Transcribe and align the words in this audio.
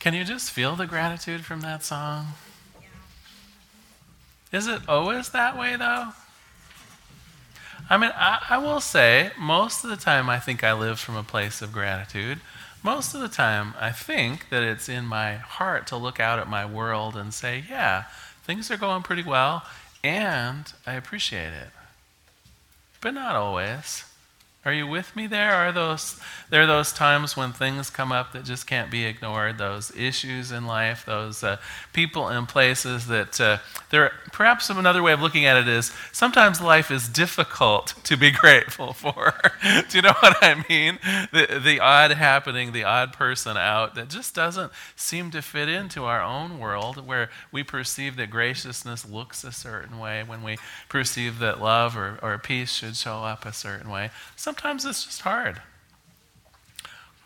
Can 0.00 0.14
you 0.14 0.24
just 0.24 0.50
feel 0.50 0.76
the 0.76 0.86
gratitude 0.86 1.44
from 1.44 1.60
that 1.60 1.84
song? 1.84 2.28
Is 4.50 4.66
it 4.66 4.80
always 4.88 5.28
that 5.28 5.58
way, 5.58 5.76
though? 5.76 6.08
I 7.90 7.98
mean, 7.98 8.10
I, 8.14 8.42
I, 8.48 8.58
will 8.58 8.80
say, 8.80 9.30
most 9.38 9.84
of 9.84 9.90
the 9.90 9.96
time, 9.96 10.30
I 10.30 10.38
think 10.38 10.64
I 10.64 10.72
live 10.72 10.98
from 10.98 11.16
a 11.16 11.22
place 11.22 11.60
of 11.60 11.70
gratitude. 11.70 12.40
Most 12.82 13.14
of 13.14 13.20
the 13.20 13.28
time, 13.28 13.74
I 13.78 13.90
think 13.90 14.48
that 14.48 14.62
it's 14.62 14.88
in 14.88 15.04
my 15.04 15.34
heart 15.34 15.86
to 15.88 15.96
look 15.96 16.18
out 16.18 16.38
at 16.38 16.48
my 16.48 16.64
world 16.64 17.14
and 17.14 17.34
say, 17.34 17.62
yeah, 17.68 18.04
things 18.42 18.70
are 18.70 18.78
going 18.78 19.02
pretty 19.02 19.22
well, 19.22 19.64
and 20.02 20.72
I 20.86 20.94
appreciate 20.94 21.52
it. 21.52 21.68
But 23.02 23.12
not 23.12 23.36
always. 23.36 24.04
Are 24.62 24.74
you 24.74 24.86
with 24.86 25.16
me 25.16 25.26
there? 25.26 25.54
Are 25.54 25.72
those 25.72 26.20
there 26.50 26.62
are 26.62 26.66
those 26.66 26.92
times 26.92 27.34
when 27.34 27.50
things 27.52 27.88
come 27.88 28.12
up 28.12 28.34
that 28.34 28.44
just 28.44 28.66
can't 28.66 28.90
be 28.90 29.06
ignored? 29.06 29.56
Those 29.56 29.90
issues 29.96 30.52
in 30.52 30.66
life, 30.66 31.06
those 31.06 31.42
uh, 31.42 31.56
people 31.94 32.28
and 32.28 32.46
places 32.46 33.06
that 33.06 33.40
uh, 33.40 33.58
there. 33.88 34.12
Perhaps 34.32 34.68
another 34.68 35.02
way 35.02 35.12
of 35.12 35.22
looking 35.22 35.46
at 35.46 35.56
it 35.56 35.66
is 35.66 35.92
sometimes 36.12 36.60
life 36.60 36.90
is 36.90 37.08
difficult 37.08 37.94
to 38.04 38.18
be 38.18 38.30
grateful 38.30 38.92
for. 38.92 39.32
Do 39.88 39.96
you 39.96 40.02
know 40.02 40.12
what 40.20 40.36
I 40.42 40.62
mean? 40.68 40.98
The 41.32 41.58
the 41.58 41.80
odd 41.80 42.10
happening, 42.10 42.72
the 42.72 42.84
odd 42.84 43.14
person 43.14 43.56
out 43.56 43.94
that 43.94 44.10
just 44.10 44.34
doesn't 44.34 44.72
seem 44.94 45.30
to 45.30 45.40
fit 45.40 45.70
into 45.70 46.04
our 46.04 46.20
own 46.22 46.58
world, 46.58 47.06
where 47.06 47.30
we 47.50 47.62
perceive 47.62 48.16
that 48.16 48.28
graciousness 48.28 49.08
looks 49.08 49.42
a 49.42 49.52
certain 49.52 49.98
way, 49.98 50.22
when 50.22 50.42
we 50.42 50.58
perceive 50.90 51.38
that 51.38 51.62
love 51.62 51.96
or, 51.96 52.18
or 52.20 52.36
peace 52.36 52.72
should 52.72 52.96
show 52.96 53.24
up 53.24 53.46
a 53.46 53.54
certain 53.54 53.88
way. 53.88 54.10
Sometimes 54.50 54.84
it's 54.84 55.04
just 55.04 55.20
hard. 55.20 55.62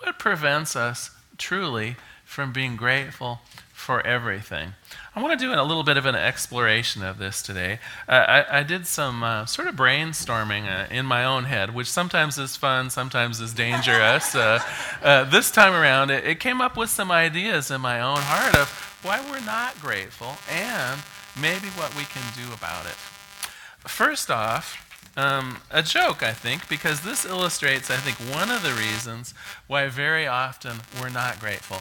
What 0.01 0.19
prevents 0.19 0.77
us 0.77 1.11
truly 1.39 1.97
from 2.23 2.53
being 2.53 2.77
grateful 2.77 3.41
for 3.73 4.07
everything? 4.07 4.75
I 5.17 5.23
want 5.23 5.41
to 5.41 5.43
do 5.43 5.59
a 5.59 5.65
little 5.65 5.85
bit 5.85 5.97
of 5.97 6.05
an 6.05 6.15
exploration 6.15 7.03
of 7.03 7.17
this 7.17 7.41
today. 7.41 7.79
Uh, 8.07 8.13
I, 8.13 8.59
I, 8.59 8.63
did 8.63 8.87
some 8.87 9.23
uh, 9.23 9.47
sort 9.47 9.69
of 9.69 9.75
brainstorming 9.75 10.67
uh, 10.67 10.93
in 10.93 11.07
my 11.07 11.25
own 11.25 11.45
head, 11.45 11.75
which 11.75 11.91
sometimes 11.91 12.37
is 12.37 12.59
fun, 12.59 12.91
sometimes 12.91 13.41
is 13.41 13.55
dangerous. 13.55 14.35
Uh, 14.35 14.61
uh, 15.03 15.25
this 15.25 15.51
time 15.51 15.73
around, 15.73 16.11
it, 16.11 16.27
it 16.27 16.41
came 16.41 16.61
up 16.61 16.77
with 16.77 16.91
some 16.91 17.11
ideas 17.11 17.71
in 17.71 17.81
my 17.81 18.03
own 18.03 18.19
heart 18.21 18.55
of 18.55 18.69
why 19.03 19.25
we're 19.31 19.41
not 19.47 19.81
grateful 19.81 20.37
and 20.51 21.01
maybe 21.41 21.69
what 21.69 21.97
we 21.97 22.05
can 22.05 22.23
do 22.37 22.53
about 22.53 22.85
it. 22.85 22.97
First 23.89 24.31
off, 24.31 24.84
um, 25.17 25.59
a 25.71 25.83
joke, 25.83 26.23
I 26.23 26.33
think, 26.33 26.69
because 26.69 27.03
this 27.03 27.25
illustrates, 27.25 27.91
I 27.91 27.97
think, 27.97 28.17
one 28.35 28.51
of 28.51 28.63
the 28.63 28.73
reasons 28.73 29.33
why 29.67 29.89
very 29.89 30.27
often 30.27 30.79
we're 31.01 31.09
not 31.09 31.39
grateful. 31.39 31.79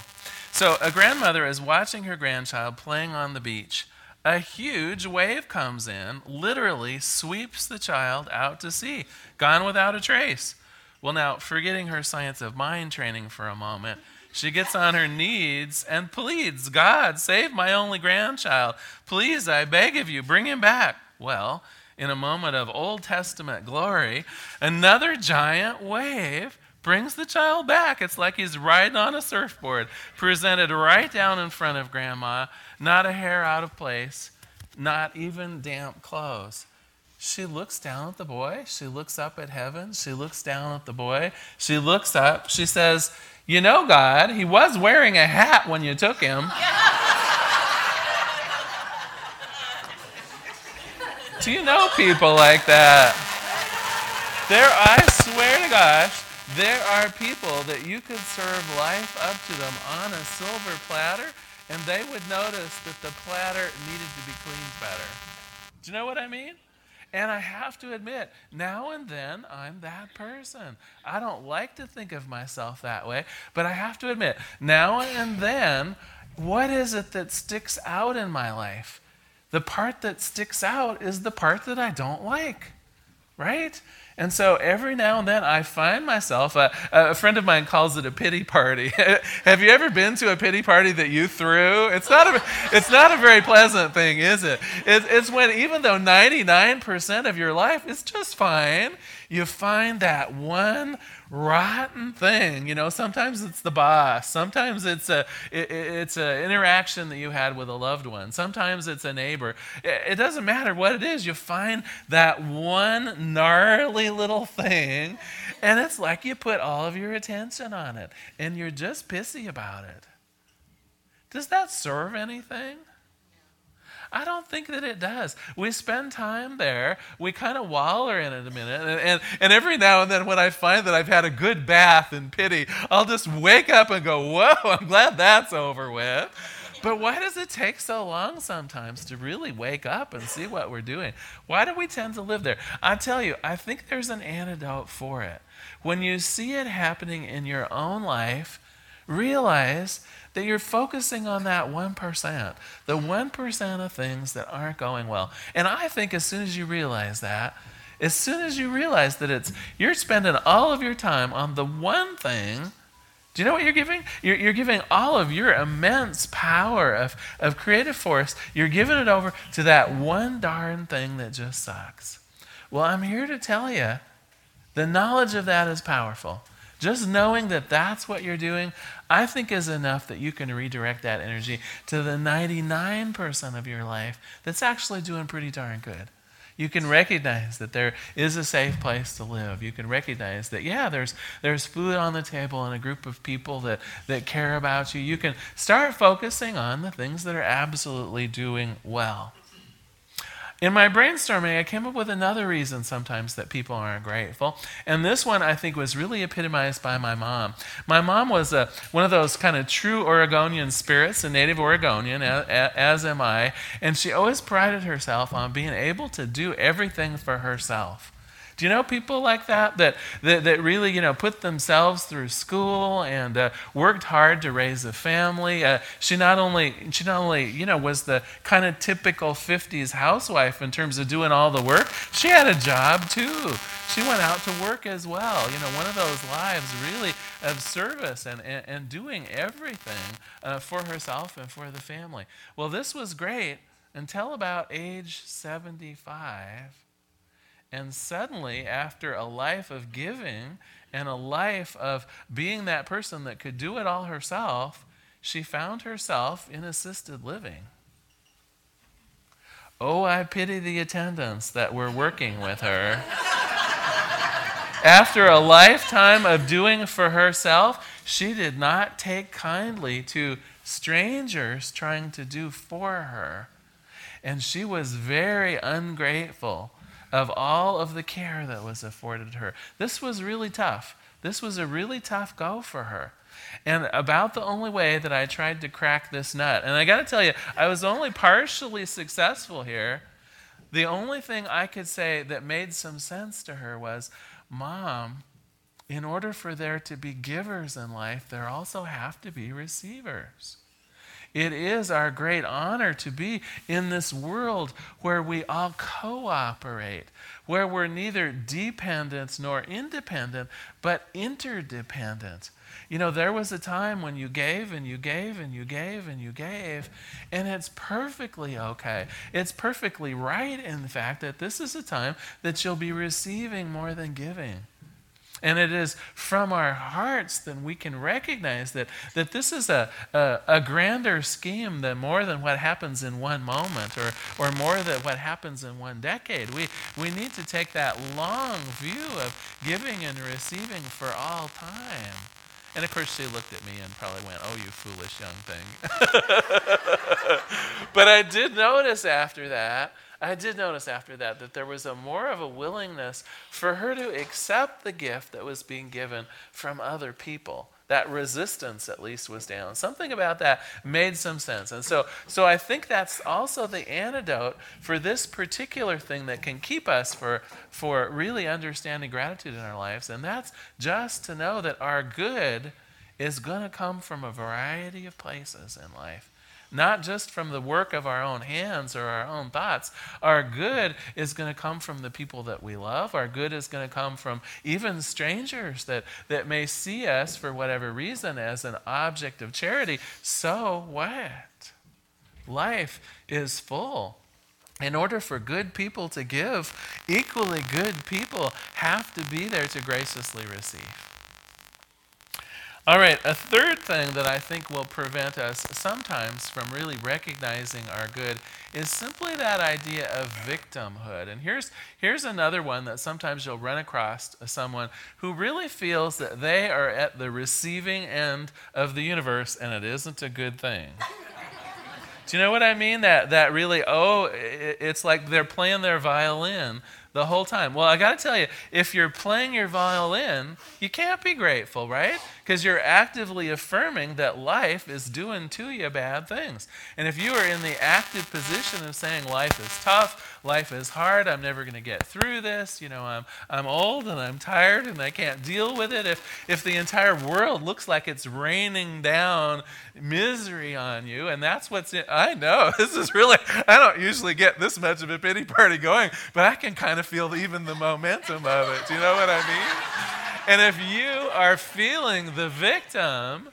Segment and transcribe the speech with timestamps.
[0.52, 3.88] So, a grandmother is watching her grandchild playing on the beach.
[4.23, 9.06] A huge wave comes in, literally sweeps the child out to sea,
[9.38, 10.56] gone without a trace.
[11.02, 14.00] Well, now, forgetting her science of mind training for a moment,
[14.31, 18.76] she gets on her knees and pleads, God, save my only grandchild.
[19.06, 20.95] Please, I beg of you, bring him back.
[21.20, 21.64] Well,
[21.97, 24.25] in a moment of Old Testament glory,
[24.61, 28.02] another giant wave brings the child back.
[28.02, 32.47] It's like he's riding on a surfboard, presented right down in front of grandma,
[32.80, 34.31] not a hair out of place,
[34.77, 36.65] not even damp clothes.
[37.17, 38.64] She looks down at the boy.
[38.67, 39.93] She looks up at heaven.
[39.93, 41.31] She looks down at the boy.
[41.58, 42.49] She looks up.
[42.49, 43.11] She says,
[43.45, 46.52] You know, God, he was wearing a hat when you took him.
[51.43, 53.11] Do you know people like that?
[54.48, 56.23] There, I swear to gosh,
[56.55, 61.27] there are people that you could serve life up to them on a silver platter,
[61.67, 65.04] and they would notice that the platter needed to be cleaned better.
[65.81, 66.54] Do you know what I mean?
[67.11, 70.77] And I have to admit, now and then I'm that person.
[71.04, 75.02] I don't like to think of myself that way, but I have to admit, now
[75.02, 75.98] and then,
[76.37, 79.02] what is it that sticks out in my life?
[79.53, 82.71] The part that sticks out is the part that I don't like,
[83.37, 83.80] right?
[84.17, 87.95] And so every now and then I find myself, uh, a friend of mine calls
[87.95, 88.87] it a pity party.
[89.45, 91.87] Have you ever been to a pity party that you threw?
[91.89, 94.59] It's not a, it's not a very pleasant thing, is it?
[94.87, 95.03] it?
[95.08, 98.93] It's when even though 99% of your life is just fine,
[99.30, 100.97] you find that one
[101.33, 102.67] rotten thing.
[102.67, 104.30] You know, sometimes it's the boss.
[104.30, 108.32] Sometimes it's a it, it's an interaction that you had with a loved one.
[108.32, 109.55] Sometimes it's a neighbor.
[109.83, 111.26] It, it doesn't matter what it is.
[111.26, 115.17] You find that one gnarly little thing,
[115.61, 119.48] and it's like you put all of your attention on it, and you're just pissy
[119.48, 120.05] about it.
[121.32, 122.77] Does that serve anything?
[124.13, 125.35] I don't think that it does.
[125.57, 126.97] We spend time there.
[127.17, 128.81] We kind of waller in it a minute.
[128.81, 131.65] And, and, and, every now and then, when I find that I've had a good
[131.65, 136.29] bath in pity, I'll just wake up and go, Whoa, I'm glad that's over with.
[136.83, 140.69] But why does it take so long sometimes to really wake up and see what
[140.69, 141.13] we're doing?
[141.47, 142.57] Why do we tend to live there?
[142.83, 145.41] I tell you, I think there's an antidote for it.
[145.81, 148.59] When you see it happening in your own life,
[149.07, 150.01] realize
[150.33, 152.56] that you're focusing on that 1%,
[152.86, 155.31] the 1% of things that aren't going well.
[155.54, 157.56] And I think as soon as you realize that,
[158.01, 161.66] as soon as you realize that it's you're spending all of your time on the
[161.66, 162.72] one thing
[163.33, 164.04] do you know what you're giving?
[164.22, 169.07] You're, you're, giving all of your immense power of, of creative force, you're giving it
[169.07, 172.19] over to that one darn thing that just sucks.
[172.69, 173.94] Well, I'm here to tell you
[174.75, 176.44] the knowledge of that is powerful.
[176.83, 178.74] Just knowing that that's what you're doing,
[179.09, 183.85] I think is enough that you can redirect that energy to the 99% of your
[183.85, 186.09] life that's actually doing pretty darn good.
[186.57, 189.63] You can recognize that there is a safe place to live.
[189.63, 193.24] You can recognize that, yeah, there's, there's food on the table and a group of
[193.24, 195.00] people that, that care about you.
[195.00, 199.31] You can start focusing on the things that are absolutely doing well.
[200.63, 204.57] In my brainstorming, I came up with another reason sometimes that people aren't grateful.
[204.86, 207.56] And this one I think was really epitomized by my mom.
[207.86, 212.21] My mom was a, one of those kind of true Oregonian spirits, a native Oregonian,
[212.21, 213.51] as, as am I.
[213.81, 218.13] And she always prided herself on being able to do everything for herself.
[218.58, 219.78] Do you know people like that?
[219.78, 224.52] That, that, that really, you know, put themselves through school and uh, worked hard to
[224.52, 225.66] raise a family.
[225.66, 229.92] Uh, she not only, she not only, you know, was the kind of typical 50s
[229.92, 233.54] housewife in terms of doing all the work, she had a job too.
[233.90, 235.50] She went out to work as well.
[235.52, 237.14] You know, one of those lives really
[237.44, 242.26] of service and, and, and doing everything uh, for herself and for the family.
[242.56, 243.58] Well, this was great
[243.94, 246.82] until about age 75
[247.74, 250.60] and suddenly, after a life of giving
[250.94, 254.86] and a life of being that person that could do it all herself,
[255.20, 257.64] she found herself in assisted living.
[259.81, 263.04] Oh, I pity the attendants that were working with her.
[264.84, 272.12] After a lifetime of doing for herself, she did not take kindly to strangers trying
[272.12, 273.50] to do for her.
[274.24, 276.72] And she was very ungrateful
[277.13, 279.54] of all of the care that was afforded her.
[279.77, 280.98] This was really tough.
[281.21, 283.13] This was a really tough go for her.
[283.65, 286.98] And about the only way that I tried to crack this nut, and I got
[286.98, 290.01] to tell you, I was only partially successful here.
[290.71, 294.09] The only thing I could say that made some sense to her was,
[294.50, 295.19] Mom,
[295.88, 300.57] in order for there to be givers in life, there also have to be receivers.
[301.33, 304.71] It is our great honor to be in this world
[305.01, 307.06] where we all cooperate,
[307.45, 310.50] where we're neither dependent nor independent,
[310.81, 312.51] but interdependent.
[312.88, 316.07] You know, there was a time when you gave and you gave and you gave
[316.07, 316.89] and you gave,
[317.31, 319.07] and it's perfectly okay.
[319.33, 323.95] It's perfectly right, in fact, that this is a time that you'll be receiving more
[323.95, 324.68] than giving.
[325.44, 329.90] And it is from our hearts that we can recognize that, that this is a,
[330.13, 334.78] a, a grander scheme than more than what happens in one moment or, or more
[334.78, 336.51] than what happens in one decade.
[336.51, 342.16] We, we need to take that long view of giving and receiving for all time.
[342.75, 345.66] And of course, she looked at me and probably went, Oh, you foolish young thing.
[347.94, 349.94] but I did notice after that
[350.24, 353.94] I did notice after that that there was a more of a willingness for her
[353.94, 357.70] to accept the gift that was being given from other people.
[357.90, 359.75] That resistance, at least, was down.
[359.75, 361.74] Something about that made some sense.
[361.74, 366.60] And so, so I think that's also the antidote for this particular thing that can
[366.60, 370.10] keep us for, for really understanding gratitude in our lives.
[370.10, 372.72] And that's just to know that our good
[373.19, 376.32] is going to come from a variety of places in life
[376.74, 379.92] not just from the work of our own hands or our own thoughts.
[380.22, 383.14] Our good is going to come from the people that we love.
[383.14, 387.54] Our good is going to come from even strangers that, that may see us for
[387.54, 390.00] whatever reason as an object of charity.
[390.22, 391.72] So what?
[392.48, 393.00] Life
[393.30, 394.18] is full.
[394.81, 396.76] In order for good people to give,
[397.08, 401.12] equally good people have to be there to graciously receive.
[402.85, 407.83] All right, a third thing that I think will prevent us sometimes from really recognizing
[407.89, 408.39] our good
[408.74, 411.30] is simply that idea of victimhood.
[411.30, 416.41] And here's, here's another one that sometimes you'll run across someone who really feels that
[416.41, 420.90] they are at the receiving end of the universe and it isn't a good thing.
[422.25, 422.99] Do you know what I mean?
[422.99, 426.81] That, that really, oh, it's like they're playing their violin
[427.14, 427.76] the whole time.
[427.76, 431.88] Well, I got to tell you, if you're playing your violin, you can't be grateful,
[431.88, 432.20] right?
[432.44, 436.68] Because you're actively affirming that life is doing to you bad things.
[436.98, 440.90] And if you are in the active position of saying life is tough, life is
[440.90, 444.40] hard, I'm never going to get through this, you know, I'm, I'm old and I'm
[444.40, 448.26] tired and I can't deal with it, if, if the entire world looks like it's
[448.26, 449.62] raining down
[450.00, 454.34] misery on you, and that's what's in, I know, this is really, I don't usually
[454.34, 457.66] get this much of a pity party going, but I can kind of feel even
[457.66, 458.88] the momentum of it.
[458.88, 460.04] Do you know what I mean?
[460.48, 463.50] And if you are feeling the victim,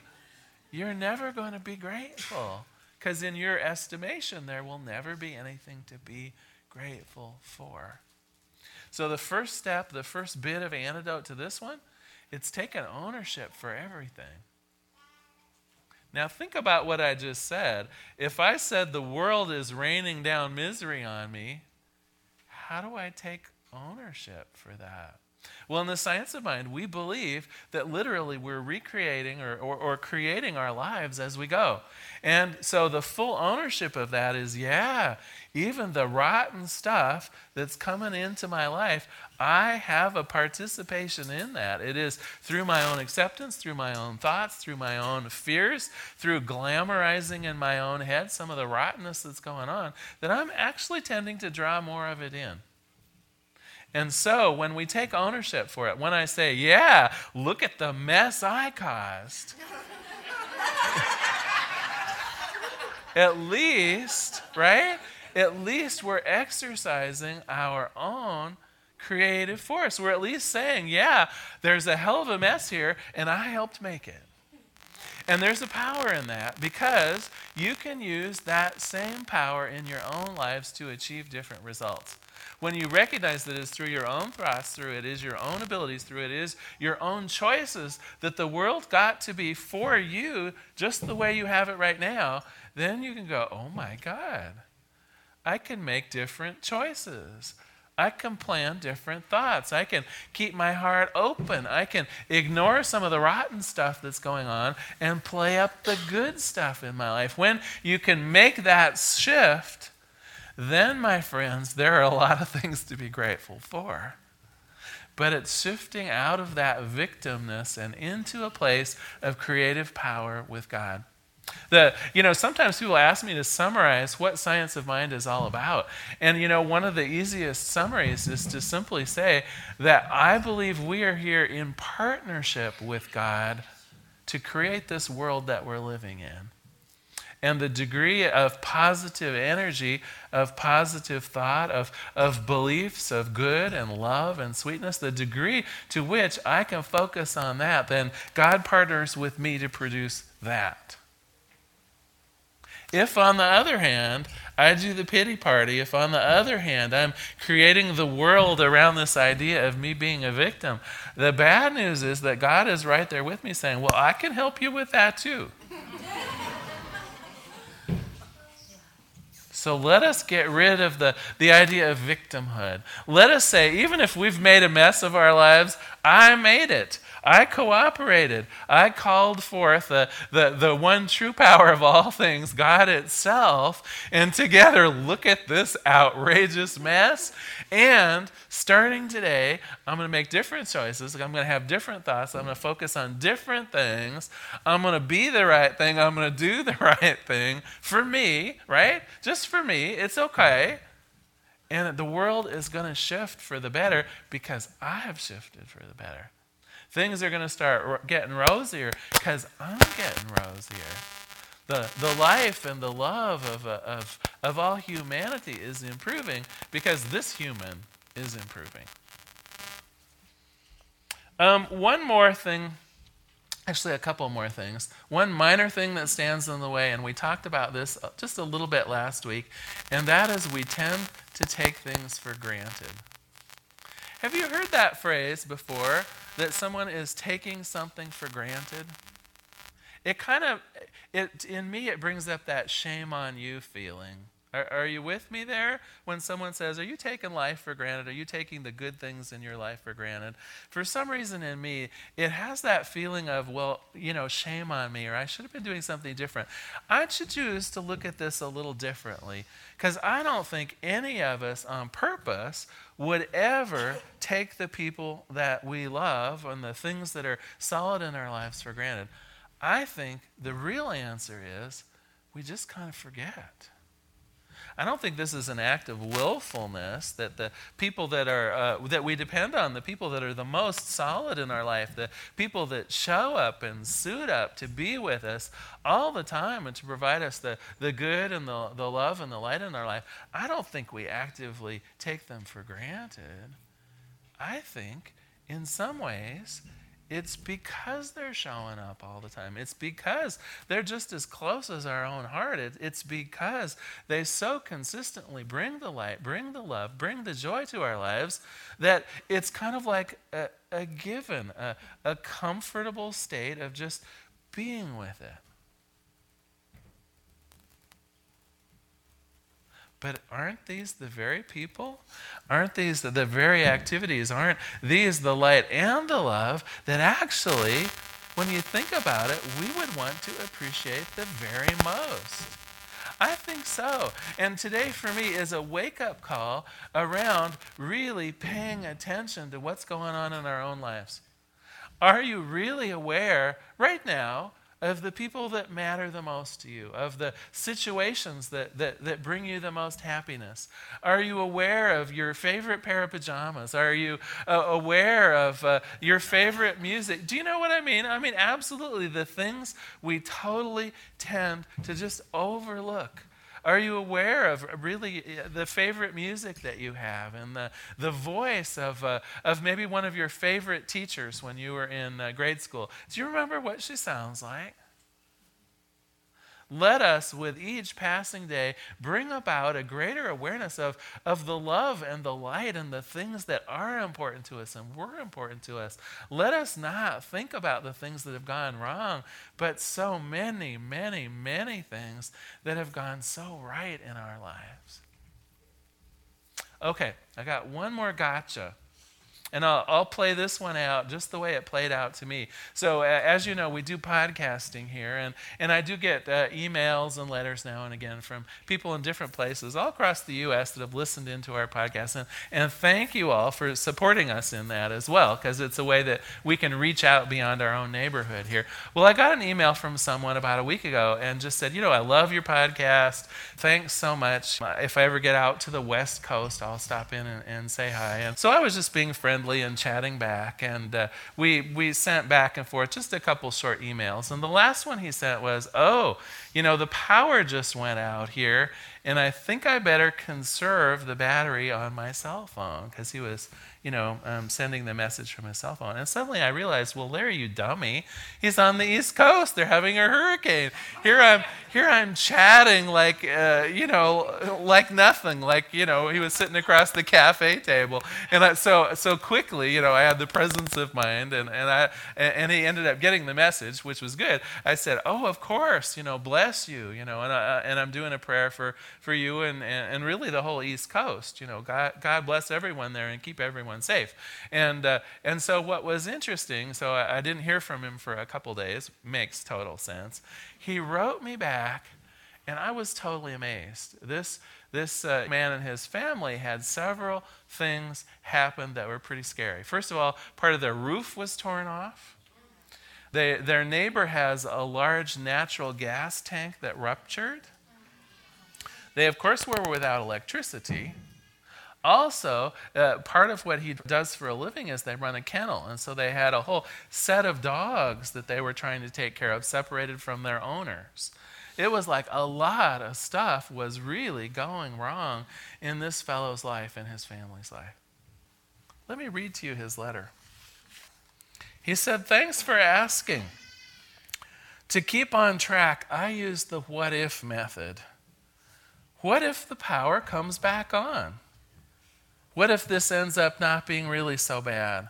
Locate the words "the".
9.09-9.19, 9.93-10.03, 18.93-19.01, 25.87-25.97, 32.89-33.01, 35.93-36.09, 48.57-48.67, 57.79-57.93, 88.37-88.47, 91.07-91.15, 103.11-103.21, 105.85-105.99, 121.71-121.95, 126.95-127.07, 137.59-137.69, 144.99-145.11, 153.37-153.45, 154.93-155.05, 156.11-156.19, 157.95-158.07, 161.17-161.33, 170.99-171.15, 171.37-171.53, 179.89-180.09, 180.33-180.51, 180.51-180.75, 195.29-195.45, 196.63-196.77, 201.97-202.05, 203.61-203.71, 205.87-205.95, 211.69-211.89, 212.01-212.13, 212.81-212.91, 226.59-226.69, 248.65-248.73, 264.57-264.69, 266.65-266.75, 270.43-270.55, 277.37-277.51, 279.75-279.83, 280.33-280.43, 281.95-282.09, 286.13-286.23, 287.39-287.59, 287.79-287.93, 288.49-288.71, 288.75-288.91, 289.31-289.39, 299.21-299.29, 305.81-305.91, 306.53-306.63, 307.25-307.35, 320.95-321.07, 323.03-323.11, 323.11-323.27, 325.21-325.37, 326.09-326.19, 331.17-331.27, 345.03-345.13, 346.11-346.23, 347.19-347.35, 349.61-349.71, 359.07-359.27, 365.53-365.67, 367.55-367.71, 367.99-368.11, 381.45-381.59, 382.23-382.35, 382.93-383.03, 387.83-387.93, 401.31-401.39, 410.21-410.35, 425.71-425.83, 434.43-434.49, 436.77-436.87, 441.07-441.15, 444.85-444.93, 448.77-448.85, 456.91-457.03, 460.19-460.27, 463.25-463.35, 470.29-470.43, 526.45-526.61, 529.49-529.57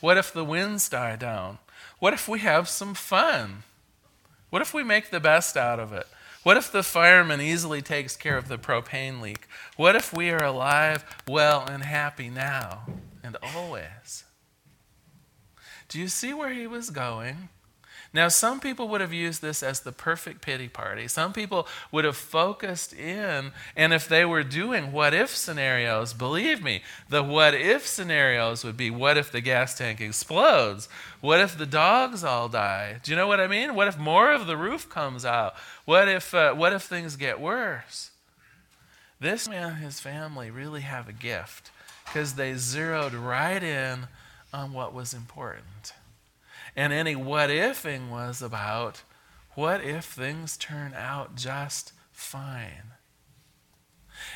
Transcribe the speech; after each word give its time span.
What 0.00 0.16
if 0.16 0.32
the 0.32 0.44
winds 0.44 0.88
die 0.88 1.16
down? 1.16 1.58
What 1.98 2.12
if 2.12 2.28
we 2.28 2.38
have 2.38 2.68
some 2.68 2.94
fun? 2.94 3.64
What 4.50 4.62
if 4.62 4.72
we 4.72 4.84
make 4.84 5.10
the 5.10 5.18
best 5.18 5.56
out 5.56 5.80
of 5.80 5.92
it? 5.92 6.06
What 6.44 6.56
if 6.56 6.70
the 6.70 6.84
fireman 6.84 7.40
easily 7.40 7.82
takes 7.82 8.14
care 8.14 8.38
of 8.38 8.46
the 8.46 8.56
propane 8.56 9.20
leak? 9.20 9.48
What 9.74 9.96
if 9.96 10.12
we 10.12 10.30
are 10.30 10.44
alive, 10.44 11.04
well, 11.26 11.66
and 11.68 11.82
happy 11.82 12.30
now 12.30 12.86
and 13.20 13.36
always? 13.42 14.22
Do 15.88 15.98
you 15.98 16.06
see 16.06 16.32
where 16.32 16.52
he 16.52 16.68
was 16.68 16.90
going? 16.90 17.48
Now, 18.16 18.28
some 18.28 18.60
people 18.60 18.88
would 18.88 19.02
have 19.02 19.12
used 19.12 19.42
this 19.42 19.62
as 19.62 19.80
the 19.80 19.92
perfect 19.92 20.40
pity 20.40 20.68
party. 20.68 21.06
Some 21.06 21.34
people 21.34 21.68
would 21.92 22.06
have 22.06 22.16
focused 22.16 22.94
in, 22.94 23.52
and 23.76 23.92
if 23.92 24.08
they 24.08 24.24
were 24.24 24.42
doing 24.42 24.90
what 24.90 25.12
if 25.12 25.36
scenarios, 25.36 26.14
believe 26.14 26.62
me, 26.62 26.80
the 27.10 27.22
what 27.22 27.52
if 27.52 27.86
scenarios 27.86 28.64
would 28.64 28.78
be 28.78 28.88
what 28.88 29.18
if 29.18 29.30
the 29.30 29.42
gas 29.42 29.76
tank 29.76 30.00
explodes? 30.00 30.88
What 31.20 31.40
if 31.40 31.58
the 31.58 31.66
dogs 31.66 32.24
all 32.24 32.48
die? 32.48 33.00
Do 33.02 33.10
you 33.10 33.18
know 33.18 33.26
what 33.26 33.38
I 33.38 33.48
mean? 33.48 33.74
What 33.74 33.86
if 33.86 33.98
more 33.98 34.32
of 34.32 34.46
the 34.46 34.56
roof 34.56 34.88
comes 34.88 35.26
out? 35.26 35.54
What 35.84 36.08
if, 36.08 36.32
uh, 36.32 36.54
what 36.54 36.72
if 36.72 36.84
things 36.84 37.16
get 37.16 37.38
worse? 37.38 38.12
This 39.20 39.46
man 39.46 39.72
and 39.72 39.76
his 39.76 40.00
family 40.00 40.50
really 40.50 40.80
have 40.80 41.06
a 41.06 41.12
gift 41.12 41.70
because 42.06 42.36
they 42.36 42.54
zeroed 42.54 43.12
right 43.12 43.62
in 43.62 44.06
on 44.54 44.72
what 44.72 44.94
was 44.94 45.12
important. 45.12 45.92
And 46.74 46.92
any 46.92 47.14
what 47.14 47.50
ifing 47.50 48.10
was 48.10 48.42
about 48.42 49.02
what 49.54 49.82
if 49.82 50.04
things 50.04 50.56
turn 50.56 50.92
out 50.94 51.34
just 51.34 51.92
fine? 52.12 52.92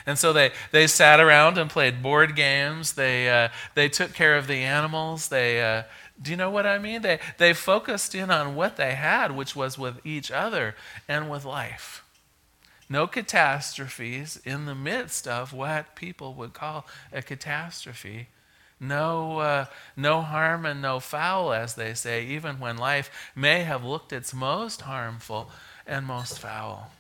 And 0.07 0.19
so 0.19 0.33
they, 0.33 0.53
they 0.73 0.87
sat 0.87 1.21
around 1.21 1.59
and 1.59 1.69
played 1.69 2.03
board 2.03 2.37
games. 2.37 2.95
They, 2.95 3.29
uh, 3.29 3.49
they 3.75 3.89
took 3.89 4.15
care 4.15 4.37
of 4.37 4.47
the 4.47 4.57
animals. 4.57 5.29
They, 5.29 5.63
uh, 5.63 5.85
do 6.21 6.31
you 6.31 6.37
know 6.37 6.51
what 6.51 6.67
I 6.67 6.79
mean? 6.79 7.03
They, 7.03 7.19
they 7.39 7.53
focused 7.53 8.15
in 8.15 8.31
on 8.31 8.55
what 8.55 8.77
they 8.77 8.95
had, 8.95 9.33
which 9.33 9.57
was 9.57 9.79
with 9.79 10.05
each 10.05 10.31
other 10.31 10.75
and 11.09 11.31
with 11.31 11.45
life. 11.45 12.05
No 12.89 13.07
catastrophes 13.07 14.41
in 14.45 14.67
the 14.67 14.75
midst 14.75 15.29
of 15.29 15.53
what 15.53 15.95
people 15.95 16.35
would 16.35 16.53
call 16.53 16.87
a 17.13 17.23
catastrophe 17.23 18.29
no, 18.81 19.39
uh, 19.41 19.67
no 19.97 20.23
harm 20.23 20.65
and 20.65 20.81
no 20.81 20.99
foul, 21.01 21.53
as 21.53 21.75
they 21.75 21.93
say, 21.93 22.25
even 22.25 22.59
when 22.59 22.79
life 22.79 23.31
may 23.37 23.63
have 23.63 23.85
looked 23.85 24.13
its 24.13 24.33
most 24.33 24.81
harmful 24.81 25.51
and 25.87 26.07
most 26.07 26.39
foul. 26.39 26.91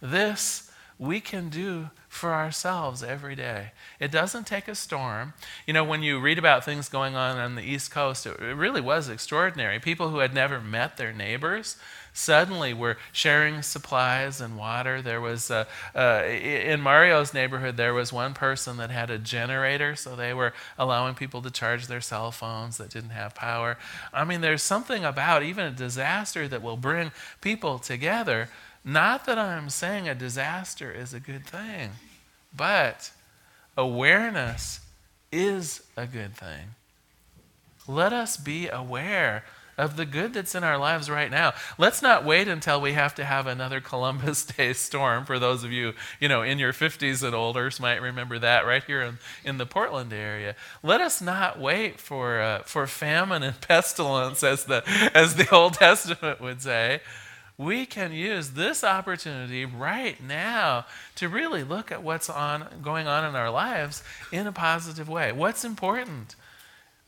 This 0.00 0.70
we 0.98 1.20
can 1.20 1.48
do 1.48 1.90
for 2.08 2.32
ourselves 2.34 3.02
every 3.02 3.34
day. 3.34 3.72
It 4.00 4.10
doesn't 4.10 4.46
take 4.46 4.66
a 4.66 4.74
storm. 4.74 5.34
You 5.66 5.74
know, 5.74 5.84
when 5.84 6.02
you 6.02 6.18
read 6.18 6.38
about 6.38 6.64
things 6.64 6.88
going 6.88 7.14
on 7.14 7.36
on 7.36 7.54
the 7.54 7.62
East 7.62 7.90
Coast, 7.90 8.26
it 8.26 8.38
really 8.40 8.80
was 8.80 9.08
extraordinary. 9.08 9.78
People 9.78 10.08
who 10.08 10.18
had 10.18 10.34
never 10.34 10.60
met 10.60 10.96
their 10.96 11.12
neighbors 11.12 11.76
suddenly 12.12 12.74
were 12.74 12.96
sharing 13.12 13.62
supplies 13.62 14.40
and 14.40 14.56
water. 14.56 15.00
There 15.00 15.20
was, 15.20 15.50
uh, 15.50 15.66
uh, 15.94 16.24
in 16.26 16.80
Mario's 16.80 17.32
neighborhood, 17.32 17.76
there 17.76 17.94
was 17.94 18.12
one 18.12 18.34
person 18.34 18.78
that 18.78 18.90
had 18.90 19.10
a 19.10 19.18
generator, 19.18 19.94
so 19.94 20.16
they 20.16 20.34
were 20.34 20.52
allowing 20.76 21.14
people 21.14 21.42
to 21.42 21.50
charge 21.50 21.86
their 21.86 22.00
cell 22.00 22.32
phones 22.32 22.78
that 22.78 22.90
didn't 22.90 23.10
have 23.10 23.34
power. 23.34 23.78
I 24.12 24.24
mean, 24.24 24.40
there's 24.40 24.62
something 24.62 25.04
about 25.04 25.44
even 25.44 25.66
a 25.66 25.70
disaster 25.70 26.48
that 26.48 26.62
will 26.62 26.76
bring 26.76 27.12
people 27.40 27.78
together. 27.78 28.48
Not 28.84 29.26
that 29.26 29.38
I'm 29.38 29.70
saying 29.70 30.08
a 30.08 30.14
disaster 30.14 30.90
is 30.90 31.12
a 31.12 31.20
good 31.20 31.44
thing, 31.44 31.90
but 32.56 33.10
awareness 33.76 34.80
is 35.30 35.82
a 35.96 36.06
good 36.06 36.34
thing. 36.34 36.74
Let 37.86 38.12
us 38.12 38.36
be 38.36 38.68
aware 38.68 39.44
of 39.78 39.96
the 39.96 40.04
good 40.04 40.34
that's 40.34 40.56
in 40.56 40.64
our 40.64 40.76
lives 40.76 41.08
right 41.08 41.30
now. 41.30 41.54
Let's 41.78 42.02
not 42.02 42.24
wait 42.24 42.48
until 42.48 42.80
we 42.80 42.92
have 42.94 43.14
to 43.14 43.24
have 43.24 43.46
another 43.46 43.80
Columbus 43.82 44.44
Day 44.44 44.72
storm. 44.72 45.24
For 45.24 45.38
those 45.38 45.62
of 45.62 45.72
you, 45.72 45.94
you 46.20 46.28
know, 46.28 46.42
in 46.42 46.58
your 46.58 46.72
50s 46.72 47.22
and 47.22 47.34
older, 47.34 47.70
might 47.80 48.02
remember 48.02 48.38
that 48.40 48.66
right 48.66 48.82
here 48.82 49.02
in, 49.02 49.18
in 49.44 49.58
the 49.58 49.66
Portland 49.66 50.12
area. 50.12 50.56
Let 50.82 51.00
us 51.00 51.22
not 51.22 51.60
wait 51.60 52.00
for, 52.00 52.40
uh, 52.40 52.62
for 52.64 52.86
famine 52.86 53.42
and 53.44 53.60
pestilence, 53.68 54.42
as 54.42 54.64
the, 54.64 54.82
as 55.14 55.36
the 55.36 55.48
Old 55.54 55.74
Testament 55.74 56.40
would 56.40 56.60
say. 56.60 57.00
We 57.58 57.86
can 57.86 58.12
use 58.12 58.50
this 58.50 58.84
opportunity 58.84 59.64
right 59.64 60.22
now 60.22 60.86
to 61.16 61.28
really 61.28 61.64
look 61.64 61.90
at 61.90 62.04
what's 62.04 62.30
on, 62.30 62.66
going 62.82 63.08
on 63.08 63.24
in 63.24 63.34
our 63.34 63.50
lives 63.50 64.04
in 64.30 64.46
a 64.46 64.52
positive 64.52 65.08
way. 65.08 65.32
What's 65.32 65.64
important? 65.64 66.36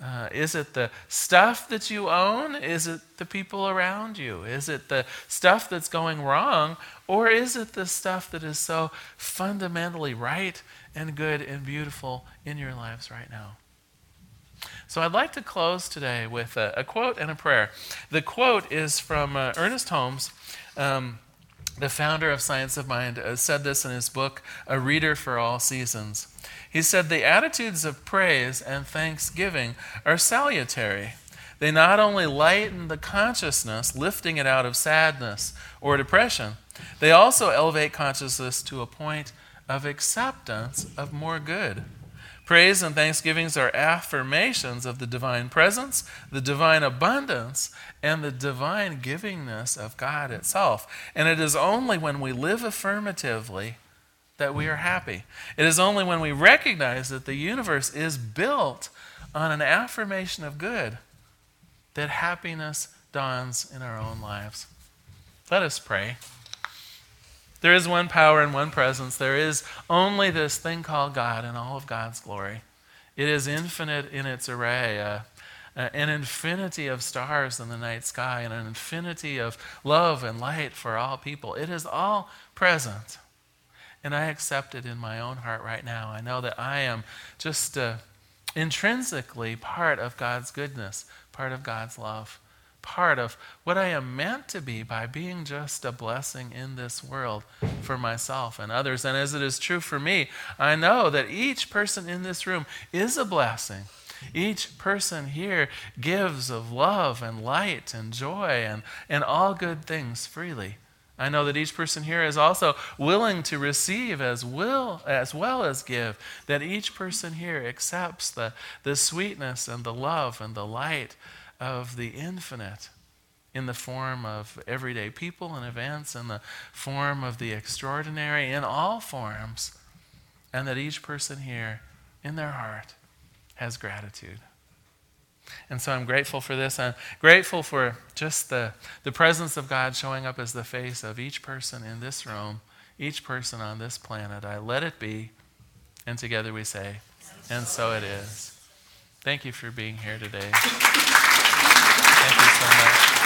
Uh, 0.03 0.29
is 0.33 0.57
it 0.57 0.75
the 0.75 0.91
stuff 1.07 1.69
that 1.69 1.89
you 1.89 2.09
own? 2.11 2.57
Is 2.57 2.89
it 2.89 3.01
the 3.19 3.27
people 3.27 3.69
around 3.69 4.19
you? 4.19 4.43
Is 4.43 4.69
it 4.69 4.89
the 4.89 5.07
stuff 5.29 5.71
that's 5.71 5.89
going 5.89 6.23
wrong? 6.23 6.77
Or 7.07 7.29
is 7.29 7.55
it 7.55 7.75
the 7.75 7.87
stuff 7.87 8.29
that 8.33 8.43
is 8.43 8.59
so 8.59 8.91
fundamentally 9.17 10.15
right 10.15 10.61
and 10.97 11.15
good 11.15 11.43
and 11.43 11.65
beautiful 11.65 12.25
in 12.45 12.59
your 12.59 12.75
lives 12.75 13.09
right 13.09 13.31
now? 13.31 13.57
So 14.91 15.03
I'd 15.03 15.13
like 15.13 15.33
to 15.35 15.41
close 15.41 15.89
today 15.89 16.27
with 16.27 16.57
a, 16.57 16.75
a 16.77 16.83
quote 16.83 17.17
and 17.17 17.31
a 17.31 17.37
prayer. 17.37 17.71
The 18.11 18.23
quote 18.23 18.73
is 18.73 18.99
from 18.99 19.37
uh, 19.37 19.53
Ernest 19.57 19.89
Holmes. 19.89 20.33
Um, 20.77 21.21
the 21.79 21.89
founder 21.89 22.29
of 22.33 22.41
Science 22.41 22.77
of 22.77 22.89
Mind 22.89 23.17
uh, 23.17 23.37
said 23.37 23.63
this 23.63 23.85
in 23.85 23.93
his 23.93 24.09
book, 24.09 24.43
A 24.67 24.81
Reader 24.81 25.15
for 25.15 25.39
All 25.39 25.61
Seasons. 25.61 26.27
He 26.69 26.83
said, 26.83 27.09
The 27.09 27.25
attitudes 27.25 27.85
of 27.85 28.05
praise 28.05 28.61
and 28.61 28.85
thanksgiving 28.85 29.77
are 30.05 30.19
salutary. 30.19 31.13
They 31.61 31.71
not 31.71 32.01
only 32.01 32.27
lighten 32.27 32.89
the 32.89 32.97
consciousness, 32.97 33.97
lifting 33.97 34.39
it 34.39 34.47
out 34.47 34.67
of 34.67 34.75
sadness 34.75 35.53
or 35.81 35.99
depression, 35.99 36.55
they 36.99 37.13
also 37.13 37.51
elevate 37.51 37.93
consciousness 37.93 38.61
to 38.65 38.81
a 38.81 38.87
point 38.87 39.31
of 39.69 39.85
acceptance 39.85 40.91
of 40.97 41.13
more 41.13 41.39
good. 41.39 41.85
Praise 42.51 42.83
and 42.83 42.97
thanksgivings 42.97 43.57
are 43.57 43.71
affirmations 43.77 44.85
of 44.85 44.99
the 44.99 45.07
divine 45.07 45.49
presence, 45.49 46.03
the 46.33 46.41
divine 46.41 46.83
abundance, 46.83 47.71
and 48.03 48.25
the 48.25 48.33
divine 48.33 49.01
givingness 49.01 49.79
of 49.79 49.97
God 49.97 50.33
itself. 50.33 50.85
And 51.15 51.29
it 51.29 51.39
is 51.39 51.55
only 51.55 51.97
when 51.97 52.19
we 52.19 52.33
live 52.33 52.65
affirmatively 52.65 53.77
that 54.39 54.53
we 54.53 54.67
are 54.67 54.79
happy. 54.79 55.23
It 55.57 55.65
is 55.65 55.79
only 55.79 56.03
when 56.03 56.19
we 56.19 56.33
recognize 56.33 57.09
that 57.11 57.25
the 57.25 57.37
universe 57.37 57.95
is 57.95 58.19
built 58.19 58.89
on 59.33 59.53
an 59.53 59.63
affirmation 59.63 60.43
of 60.43 60.59
good 60.59 60.99
that 61.95 62.11
happiness 62.11 62.89
dawns 63.13 63.71
in 63.73 63.81
our 63.81 63.97
own 63.97 64.21
lives. 64.21 64.67
Let 65.53 65.63
us 65.63 65.79
pray. 65.79 66.17
There 67.61 67.75
is 67.75 67.87
one 67.87 68.09
power 68.09 68.43
and 68.43 68.55
one 68.55 68.71
presence. 68.71 69.17
There 69.17 69.37
is 69.37 69.63
only 69.89 70.31
this 70.31 70.57
thing 70.57 70.83
called 70.83 71.15
God 71.15 71.45
and 71.45 71.57
all 71.57 71.77
of 71.77 71.87
God's 71.87 72.21
glory. 72.21 72.63
It 73.17 73.29
is 73.29 73.47
infinite 73.47 74.11
in 74.13 74.25
its 74.27 74.49
array. 74.49 75.01
Uh, 75.01 75.21
uh, 75.77 75.89
an 75.95 76.09
infinity 76.09 76.89
of 76.89 77.03
stars 77.03 77.61
in 77.61 77.69
the 77.69 77.77
night 77.77 78.05
sky 78.05 78.41
and 78.41 78.53
an 78.53 78.67
infinity 78.67 79.39
of 79.39 79.57
love 79.85 80.25
and 80.25 80.41
light 80.41 80.73
for 80.73 80.97
all 80.97 81.17
people. 81.17 81.55
It 81.55 81.71
is 81.71 81.87
all 81.87 82.29
present. 82.55 83.19
And 84.03 84.15
I 84.15 84.27
accept 84.27 84.75
it 84.75 84.85
in 84.85 84.99
my 84.99 85.21
own 85.21 85.39
heart 85.39 85.63
right 85.63 85.85
now. 85.85 86.09
I 86.09 86.21
know 86.21 86.41
that 86.41 86.59
I 86.59 86.81
am 86.81 87.05
just 87.39 87.79
uh, 87.79 87.97
intrinsically 88.57 89.55
part 89.55 89.99
of 89.99 90.17
God's 90.17 90.51
goodness, 90.51 91.05
part 91.31 91.53
of 91.53 91.63
God's 91.63 91.99
love, 91.99 92.41
part 92.83 93.19
of 93.19 93.37
what 93.65 93.79
I 93.79 93.87
am 93.87 94.17
meant 94.17 94.49
to 94.49 94.61
be 94.61 94.83
by 94.83 95.07
being 95.07 95.45
just 95.45 95.85
a 95.85 95.93
blessing 95.93 96.53
in 96.53 96.77
this 96.77 97.03
world 97.03 97.45
for 97.83 97.99
myself 97.99 98.59
and 98.59 98.71
others. 98.71 99.05
And 99.05 99.17
as 99.17 99.35
it 99.35 99.43
is 99.43 99.59
true 99.59 99.81
for 99.81 100.01
me, 100.01 100.29
I 100.59 100.77
know 100.77 101.11
that 101.11 101.31
each 101.31 101.71
person 101.71 102.09
in 102.09 102.23
this 102.23 102.47
room 102.47 102.67
is 102.93 103.17
a 103.17 103.25
blessing. 103.25 103.85
Each 104.35 104.77
person 104.77 105.29
here 105.29 105.69
gives 105.99 106.51
of 106.51 106.71
love 106.71 107.23
and 107.23 107.43
light 107.43 107.95
and 107.95 108.13
joy 108.13 108.65
and, 108.67 108.83
and 109.09 109.25
all 109.25 109.55
good 109.55 109.85
things 109.85 110.27
freely. 110.27 110.77
I 111.21 111.29
know 111.29 111.45
that 111.45 111.57
each 111.57 111.77
person 111.77 112.05
here 112.05 112.25
is 112.25 112.39
also 112.39 112.75
willing 112.97 113.43
to 113.45 113.59
receive 113.59 114.23
as 114.23 114.43
will 114.43 115.03
as 115.07 115.35
well 115.35 115.65
as 115.65 115.83
give. 115.83 116.19
That 116.47 116.63
each 116.63 116.95
person 116.95 117.35
here 117.35 117.63
accepts 117.63 118.31
the, 118.31 118.55
the 118.85 118.97
sweetness 118.97 119.69
and 119.69 119.85
the 119.85 119.93
love 119.93 120.41
and 120.41 120.55
the 120.55 120.67
light 120.67 121.17
of 121.61 121.97
the 121.97 122.09
infinite 122.09 122.89
in 123.55 123.67
the 123.67 123.75
form 123.75 124.25
of 124.25 124.63
everyday 124.67 125.11
people 125.11 125.55
and 125.55 125.67
events, 125.67 126.15
in 126.15 126.29
the 126.29 126.41
form 126.73 127.23
of 127.23 127.39
the 127.39 127.53
extraordinary, 127.53 128.51
in 128.51 128.65
all 128.65 129.01
forms. 129.01 129.77
And 130.53 130.67
that 130.67 130.79
each 130.79 131.03
person 131.03 131.43
here 131.43 131.81
in 132.25 132.37
their 132.37 132.53
heart 132.53 132.95
has 133.57 133.77
gratitude. 133.77 134.41
And 135.69 135.81
so 135.81 135.93
I'm 135.93 136.05
grateful 136.05 136.41
for 136.41 136.57
this. 136.57 136.79
I'm 136.79 136.95
grateful 137.21 137.63
for 137.63 137.97
just 138.15 138.51
the, 138.51 138.73
the 139.05 139.13
presence 139.13 139.57
of 139.57 139.69
God 139.69 139.97
showing 139.97 140.27
up 140.27 140.39
as 140.39 140.53
the 140.53 140.65
face 140.65 141.03
of 141.03 141.19
each 141.19 141.43
person 141.43 141.85
in 141.85 142.01
this 142.01 142.27
room, 142.27 142.61
each 142.99 143.25
person 143.25 143.61
on 143.61 143.79
this 143.79 143.99
planet. 143.99 144.45
I 144.45 144.59
let 144.59 144.83
it 144.83 144.99
be. 144.99 145.31
And 146.07 146.19
together 146.19 146.53
we 146.53 146.65
say, 146.65 146.97
and 147.49 147.67
so 147.67 147.93
it 147.93 148.03
is. 148.03 148.50
Thank 149.23 149.45
you 149.45 149.53
for 149.53 149.71
being 149.71 149.99
here 149.99 150.19
today. 150.19 150.51
Thank 150.51 150.75
you 152.37 152.49
so 152.59 152.67
much. 152.85 153.20